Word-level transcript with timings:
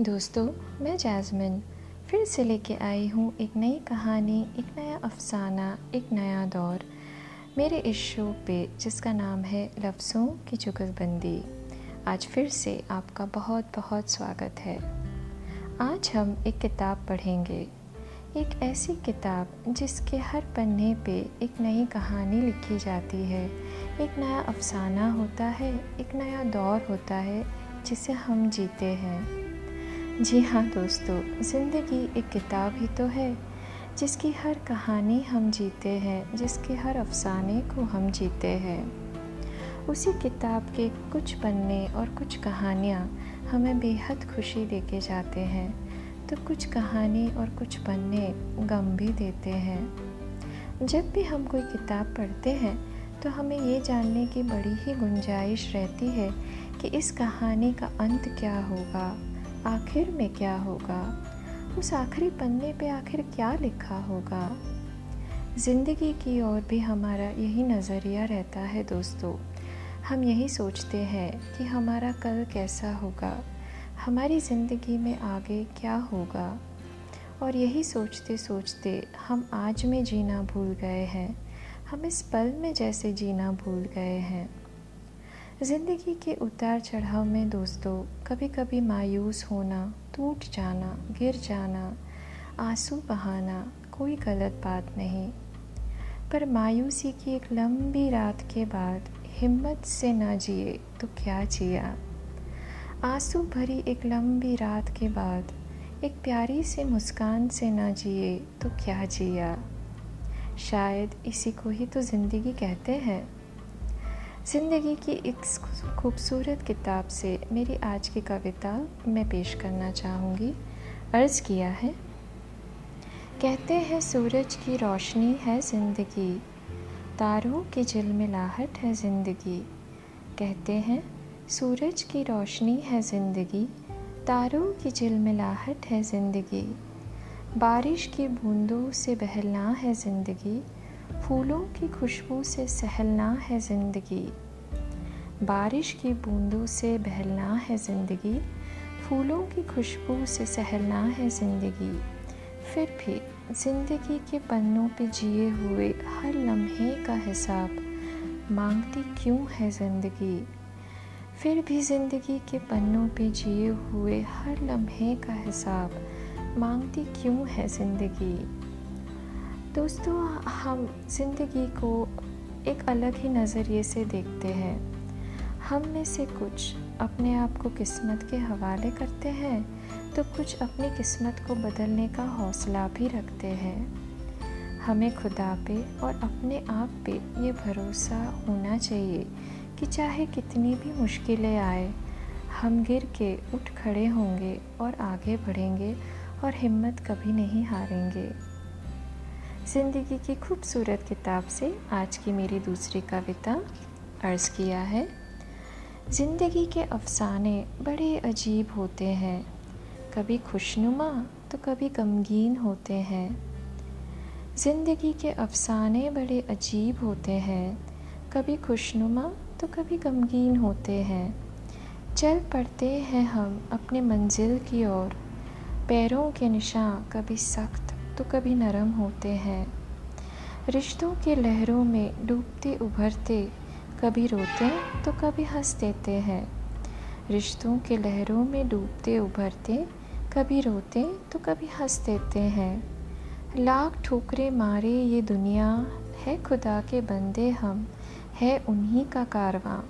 दोस्तों, 0.00 0.46
मैं 0.84 0.96
जैस्मिन 0.96 1.62
फिर 2.08 2.24
से 2.24 2.44
लेके 2.44 2.74
आई 2.74 3.08
हूँ 3.08 3.36
एक 3.40 3.56
नई 3.56 3.80
कहानी, 3.88 4.42
एक 4.58 4.66
नया 4.78 4.96
अफसाना, 5.04 5.78
एक 5.94 6.08
नया 6.12 6.46
दौर। 6.46 6.80
मेरे 7.58 7.78
इस 7.78 7.96
शो 7.96 8.36
पे, 8.46 8.70
जिसका 8.78 9.12
नाम 9.12 9.42
है 9.42 9.70
लफ्ज़ों 9.84 10.26
की 10.26 10.56
जुगलबंदी 10.56 11.44
आज 12.06 12.26
फिर 12.26 12.48
से 12.48 12.84
आपका 12.90 13.26
बहुत 13.26 13.64
बहुत 13.76 14.10
स्वागत 14.10 14.54
है। 14.58 14.76
आज 15.80 16.10
हम 16.16 16.44
एक 16.46 16.58
किताब 16.58 17.06
पढ़ेंगे। 17.08 17.66
एक 18.36 18.60
ऐसी 18.62 18.96
किताब 18.96 19.48
जिसके 19.68 20.16
हर 20.16 20.40
पन्ने 20.40 20.94
पे 20.94 21.30
एक 21.42 21.60
नई 21.60 21.86
कहानी 21.86 22.40
लिखी 22.40 22.78
जाती 22.78 23.22
है। 23.24 23.46
एक 24.00 24.18
नया 24.18 24.40
अफसाना 24.40 25.12
होता 25.12 25.44
है, 25.44 25.74
एक 25.74 26.14
नया 26.14 26.44
दौर 26.44 26.86
होता 26.90 27.14
है, 27.14 27.44
जिसे 27.86 28.12
हम 28.12 28.50
जीते 28.50 28.86
हैं। 28.86 29.43
जी 30.14 30.40
हाँ 30.40 30.62
दोस्तों, 30.64 31.42
ज़िंदगी 31.42 31.98
एक 32.18 32.28
किताब 32.28 32.74
ही 32.76 32.86
तो 32.88 33.04
है, 33.04 33.36
जिसकी 33.98 34.30
हर 34.32 34.58
कहानी 34.58 35.20
हम 35.22 35.50
जीते 35.50 35.88
हैं, 35.88 36.36
जिसके 36.36 36.74
हर 36.74 36.96
अफसाने 36.96 37.60
को 37.70 37.84
हम 37.84 38.10
जीते 38.10 38.48
हैं। 38.58 39.86
उसी 39.88 40.12
किताब 40.12 40.70
के 40.76 40.88
कुछ 41.12 41.32
पन्ने 41.34 41.86
और 41.86 42.08
कुछ 42.08 42.36
कहानियाँ 42.36 43.00
हमें 43.50 43.80
बेहद 43.80 44.24
खुशी 44.34 44.64
दे 44.66 44.80
के 44.80 45.00
जाते 45.00 45.40
हैं 45.40 45.68
तो 46.28 46.36
कुछ 46.36 46.64
कहानी 46.64 47.26
और 47.28 47.50
कुछ 47.58 47.76
पन्ने 47.78 48.32
गम 48.66 48.96
भी 48.96 49.08
देते 49.14 49.50
हैं। 49.50 50.86
जब 50.86 51.12
भी 51.12 51.22
हम 51.22 51.46
कोई 51.46 51.62
किताब 51.62 52.14
पढ़ते 52.18 52.50
हैं 52.54 52.76
तो 53.20 53.30
हमें 53.30 53.58
ये 53.58 53.80
जानने 53.80 54.26
की 54.26 54.42
बड़ी 54.44 54.74
ही 54.84 54.94
गुंजाइश 54.94 55.70
रहती 55.74 56.08
है 56.10 56.32
कि 56.80 56.96
इस 56.98 57.12
कहानी 57.12 57.72
का 57.72 57.86
अंत 58.00 58.34
क्या 58.40 58.58
होगा। 58.64 59.14
आखिर 59.66 60.10
में 60.10 60.34
क्या 60.34 60.56
होगा? 60.56 61.26
उस 61.78 61.94
आखिरी 61.94 62.30
पन्ने 62.30 62.72
पे 62.72 62.88
आखिर 62.88 63.22
क्या 63.22 63.54
लिखा 63.54 63.96
होगा? 63.96 64.56
ज़िंदगी 65.58 66.12
की 66.12 66.40
ओर 66.40 66.60
भी 66.60 66.78
हमारा 66.78 67.24
यही 67.24 67.62
नज़रिया 67.62 68.24
रहता 68.24 68.60
है 68.60 68.84
दोस्तों। 68.84 69.36
हम 70.08 70.24
यही 70.24 70.48
सोचते 70.48 70.98
हैं 70.98 71.58
कि 71.58 71.64
हमारा 71.64 72.12
कल 72.12 72.46
कैसा 72.52 72.94
होगा? 72.96 73.44
हमारी 74.06 74.40
ज़िंदगी 74.40 74.98
में 74.98 75.18
आगे 75.18 75.64
क्या 75.64 75.96
होगा? 75.96 76.60
और 77.42 77.56
यही 77.56 77.84
सोचते 77.84 78.36
सोचते 78.36 79.06
हम 79.28 79.48
आज 79.52 79.84
में 79.84 80.04
जीना 80.04 80.42
भूल 80.42 80.68
गए 80.68 81.04
हैं। 81.04 81.36
हम 81.90 82.04
इस 82.04 82.22
पल 82.22 82.52
में 82.52 82.74
जैसे 82.74 83.12
जीना 83.12 83.52
भूल 83.52 83.82
गए 83.94 84.18
हैं। 84.18 84.63
ज़िंदगी 85.64 86.14
के 86.14 86.34
उतार 86.34 86.80
चढ़ाव 86.80 87.24
में 87.24 87.50
दोस्तों 87.50 88.24
कभी 88.26 88.48
कभी 88.48 88.80
मायूस 88.80 89.44
होना, 89.44 89.94
टूट 90.16 90.38
जाना, 90.38 90.98
गिर 91.18 91.34
जाना, 91.34 91.96
आँसू 92.60 92.96
बहाना 92.96 93.72
कोई 93.92 94.16
गलत 94.16 94.60
बात 94.64 94.94
नहीं। 94.96 95.28
पर 96.32 96.44
मायूसी 96.44 97.12
की 97.12 97.34
एक 97.36 97.42
लंबी 97.52 98.10
रात 98.10 98.42
के 98.42 98.64
बाद 98.64 99.08
हिम्मत 99.26 99.84
से 99.84 100.12
ना 100.12 100.36
जिए 100.36 100.80
तो 101.00 101.06
क्या 101.06 101.44
जिया? 101.44 101.96
आँसू 103.04 103.42
भरी 103.42 103.78
एक 103.88 104.04
लंबी 104.06 104.56
रात 104.56 104.90
के 104.90 105.08
बाद 105.08 105.52
एक 106.04 106.12
प्यारी 106.12 106.62
से 106.62 106.84
मुस्कान 106.84 107.48
से 107.48 107.70
ना 107.70 107.90
जिए 107.90 108.36
तो 108.62 108.68
क्या 108.68 109.04
जिया? 109.04 109.56
शायद 110.58 111.14
इसी 111.26 111.52
को 111.52 111.70
ही 111.70 111.86
तो 111.86 112.02
ज़िंदगी 112.02 112.52
कहते 112.52 112.92
हैं। 112.92 113.43
ज़िंदगी 114.46 114.94
की 114.94 115.12
एक 115.28 115.44
खूबसूरत 115.98 116.62
किताब 116.62 117.08
से 117.08 117.28
मेरी 117.52 117.74
आज 117.84 118.08
की 118.08 118.20
कविता 118.20 118.72
मैं 119.08 119.28
पेश 119.28 119.54
करना 119.54 119.90
चाहूँगी। 119.90 120.52
अर्ज़ 121.14 121.40
किया 121.42 121.68
है, 121.68 121.88
कहते 123.42 123.74
हैं, 123.74 124.00
सूरज 124.00 124.54
की 124.54 124.76
रोशनी 124.76 125.32
है 125.32 125.60
ज़िंदगी, 125.60 126.36
तारों 127.18 127.62
की 127.64 127.84
झिलमिलाहट 127.84 128.78
है 128.78 128.92
ज़िंदगी। 128.94 129.58
कहते 130.38 130.72
हैं, 130.72 131.02
सूरज 131.48 132.02
की 132.02 132.22
रोशनी 132.22 132.76
है 132.80 133.02
ज़िंदगी, 133.02 133.64
तारों 134.26 134.72
की 134.74 134.90
झिलमिलाहट 134.90 135.86
है 135.86 136.02
ज़िंदगी। 136.02 136.66
बारिश 137.58 138.06
की 138.06 138.28
बूंदों 138.28 138.90
से 138.92 139.14
बहलना 139.16 139.68
है 139.70 139.94
ज़िंदगी 139.94 140.62
फूलों 141.12 141.60
की 141.60 141.88
खुशबू 141.88 142.42
से 142.42 142.66
सहलना 142.68 143.32
है 143.32 143.60
ज़िंदगी। 143.60 144.32
बारिश 145.42 145.92
की 145.92 146.12
बूंदों 146.12 146.66
से 146.66 146.98
बहलना 146.98 147.54
है 147.54 147.76
ज़िंदगी। 147.76 148.40
फूलों 149.02 149.42
की 149.42 149.62
खुशबू 149.62 150.26
से 150.26 150.46
सहलना 150.46 151.02
है 151.02 151.28
ज़िंदगी। 151.28 152.00
फिर 152.74 152.86
भी 152.86 153.20
ज़िंदगी 153.54 154.18
के 154.18 154.38
पन्नों 154.38 154.88
पे 154.88 155.06
जिए 155.06 155.48
हुए 155.50 155.88
हर 155.88 156.34
लम्हे 156.34 157.04
का 157.04 157.14
हिसाब 157.14 157.70
मांगती 158.50 159.02
क्यों 159.02 159.46
है 159.50 159.70
ज़िंदगी? 159.70 160.46
फिर 161.42 161.64
भी 161.68 161.80
ज़िंदगी 161.80 162.38
के 162.38 162.58
पन्नों 162.58 163.08
पे 163.08 163.30
जिए 163.30 163.68
हुए 163.68 164.20
हर 164.20 164.62
लम्हे 164.62 165.16
का 165.16 165.32
हिसाब 165.32 165.90
मांगती 166.58 167.04
क्यों 167.04 167.48
है 167.48 167.68
ज़िंदगी? 167.68 168.63
दोस्तों, 169.74 170.14
हम 170.46 170.86
ज़िंदगी 171.10 171.66
को 171.76 171.88
एक 172.70 172.84
अलग 172.88 173.16
ही 173.16 173.28
नज़रिए 173.28 173.82
से 173.82 174.04
देखते 174.04 174.48
हैं। 174.48 174.76
हम 175.60 175.88
में 175.88 176.04
से 176.04 176.26
कुछ 176.26 176.74
अपने 177.00 177.34
आप 177.34 177.56
को 177.58 177.70
किस्मत 177.70 178.26
के 178.30 178.36
हवाले 178.36 178.90
करते 178.90 179.28
हैं 179.30 180.12
तो 180.12 180.22
कुछ 180.36 180.62
अपनी 180.62 180.90
किस्मत 180.96 181.44
को 181.48 181.54
बदलने 181.56 182.06
का 182.08 182.24
हौसला 182.28 182.86
भी 182.88 183.08
रखते 183.08 183.46
हैं। 183.56 184.78
हमें 184.78 185.10
खुदा 185.16 185.52
पे 185.66 185.82
और 185.98 186.20
अपने 186.22 186.64
आप 186.70 186.94
पे 187.06 187.12
ये 187.44 187.52
भरोसा 187.64 188.22
होना 188.48 188.78
चाहिए 188.78 189.26
कि 189.80 189.86
चाहे 189.88 190.26
कितनी 190.28 190.74
भी 190.74 190.98
मुश्किलें 191.00 191.56
आए, 191.58 191.92
हम 192.60 192.82
गिर 192.84 193.10
के 193.18 193.34
उठ 193.54 193.76
खड़े 193.76 194.06
होंगे 194.06 194.58
और 194.80 194.94
आगे 195.02 195.36
बढ़ेंगे 195.38 195.94
और 196.44 196.54
हिम्मत 196.56 197.06
कभी 197.06 197.32
नहीं 197.32 197.66
हारेंगे। 197.66 198.53
ज़िंदगी 199.64 200.16
की 200.18 200.34
खूबसूरत 200.34 201.04
किताब 201.08 201.44
से 201.44 201.78
आज 201.92 202.16
की 202.16 202.32
मेरी 202.32 202.58
दूसरी 202.60 203.00
कविता 203.00 203.52
अर्ज़ 204.24 204.50
किया 204.50 204.80
है। 204.80 205.06
ज़िंदगी 206.10 206.64
के 206.66 206.82
अफसाने 206.82 207.64
बड़े 207.82 208.18
अजीब 208.18 208.72
होते 208.76 209.04
हैं। 209.04 209.46
कभी 210.14 210.38
खुशनुमा 210.38 211.08
तो 211.50 211.58
कभी 211.58 211.88
गमगीन 211.88 212.56
होते 212.56 212.94
हैं। 212.94 213.28
ज़िंदगी 214.56 215.12
के 215.12 215.30
अफसाने 215.30 216.10
बड़े 216.10 216.40
अजीब 216.50 216.98
होते 217.04 217.32
हैं। 217.32 217.78
कभी 218.32 218.56
खुशनुमा 218.56 219.32
तो 219.60 219.66
कभी 219.66 219.98
गमगीन 219.98 220.56
होते 220.56 221.02
हैं। 221.02 221.34
चल 222.14 222.40
पड़ते 222.52 222.90
हैं 223.02 223.24
हम 223.24 223.68
अपने 223.72 224.00
मंजिल 224.00 224.58
की 224.58 224.84
ओर। 224.86 225.16
पैरों 225.88 226.30
के 226.30 226.48
निशान 226.48 227.04
कभी 227.12 227.36
सख्त 227.36 227.93
तो 228.18 228.24
कभी 228.24 228.54
नरम 228.54 228.90
होते 228.90 229.28
हैं। 229.28 229.66
रिश्तों 230.68 231.12
के 231.12 231.34
लहरों 231.34 231.84
में 231.84 232.26
डूबते 232.26 232.76
उभरते 232.76 233.48
कभी 234.00 234.26
रोते 234.26 234.68
तो 235.02 235.12
कभी 235.12 235.44
हंस 235.44 235.74
देते 235.74 236.12
हैं। 236.12 236.48
रिश्तों 237.30 237.78
के 237.78 237.96
लहरों 237.96 238.44
में 238.44 238.68
डूबते 238.68 239.18
उभरते 239.18 239.86
कभी 240.32 240.60
रोते 240.60 241.04
तो 241.32 241.38
कभी 241.38 241.66
हंस 241.66 241.98
देते 242.06 242.40
हैं। 242.40 242.84
लाख 243.56 244.02
ठोकरे 244.02 244.50
मारे 244.50 244.92
ये 244.92 245.22
दुनिया, 245.22 245.86
है 246.24 246.42
खुदा 246.42 246.80
के 246.80 247.00
बंदे 247.00 247.50
हम, 247.50 247.86
है 248.40 248.58
उन्हीं 248.58 249.06
का 249.06 249.24
कारवां। 249.24 249.80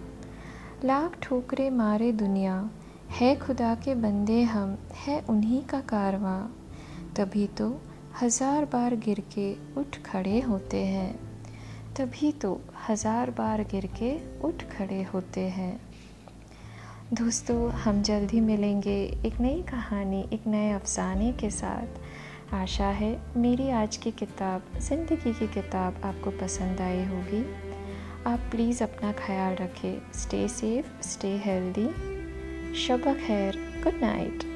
लाख 0.84 1.16
ठोकरे 1.22 1.70
मारे 1.70 2.12
दुनिया, 2.12 2.70
है 3.10 3.36
खुदा 3.36 3.74
के 3.74 3.94
बंदे 3.94 4.42
हम, 4.42 4.78
है 5.06 5.20
उन्हीं 5.20 5.62
का 5.64 5.80
कारवां। 5.80 6.42
तभी 7.14 7.46
तो 7.46 7.80
हज़ार 8.20 8.64
बार 8.64 8.94
गिर 8.96 9.20
के 9.32 9.52
उठ 9.80 9.96
खड़े 10.02 10.40
होते 10.40 10.82
हैं। 10.84 11.14
तभी 11.96 12.30
तो 12.32 12.50
हज़ार 12.88 13.30
बार 13.30 13.62
गिर 13.70 13.86
के 13.96 14.12
उठ 14.40 14.62
खड़े 14.72 15.02
होते 15.02 15.40
हैं। 15.48 15.80
दोस्तों, 17.12 17.70
हम 17.72 18.02
जल्द 18.02 18.30
ही 18.30 18.40
मिलेंगे 18.40 18.96
एक 19.26 19.40
नई 19.40 19.62
कहानी, 19.62 20.22
एक 20.32 20.46
नए 20.46 20.70
अफसाने 20.72 21.32
के 21.32 21.50
साथ। 21.50 22.54
आशा 22.54 22.88
है 22.92 23.12
मेरी 23.36 23.68
आज 23.72 23.96
की 23.96 24.10
किताब, 24.12 24.62
ज़िंदगी 24.80 25.32
की 25.32 25.46
किताब 25.54 26.00
आपको 26.04 26.30
पसंद 26.38 26.80
आई 26.80 27.04
होगी। 27.04 27.44
आप 28.26 28.48
प्लीज़ 28.50 28.82
अपना 28.84 29.12
ख्याल 29.18 29.54
रखें। 29.56 30.12
स्टे 30.14 30.46
सेफ़ 30.50 31.00
स्टे 31.08 31.36
हेल्दी 31.44 31.88
शब 32.78 33.14
खैर 33.16 33.58
गुड 33.84 34.00
नाइट 34.02 34.52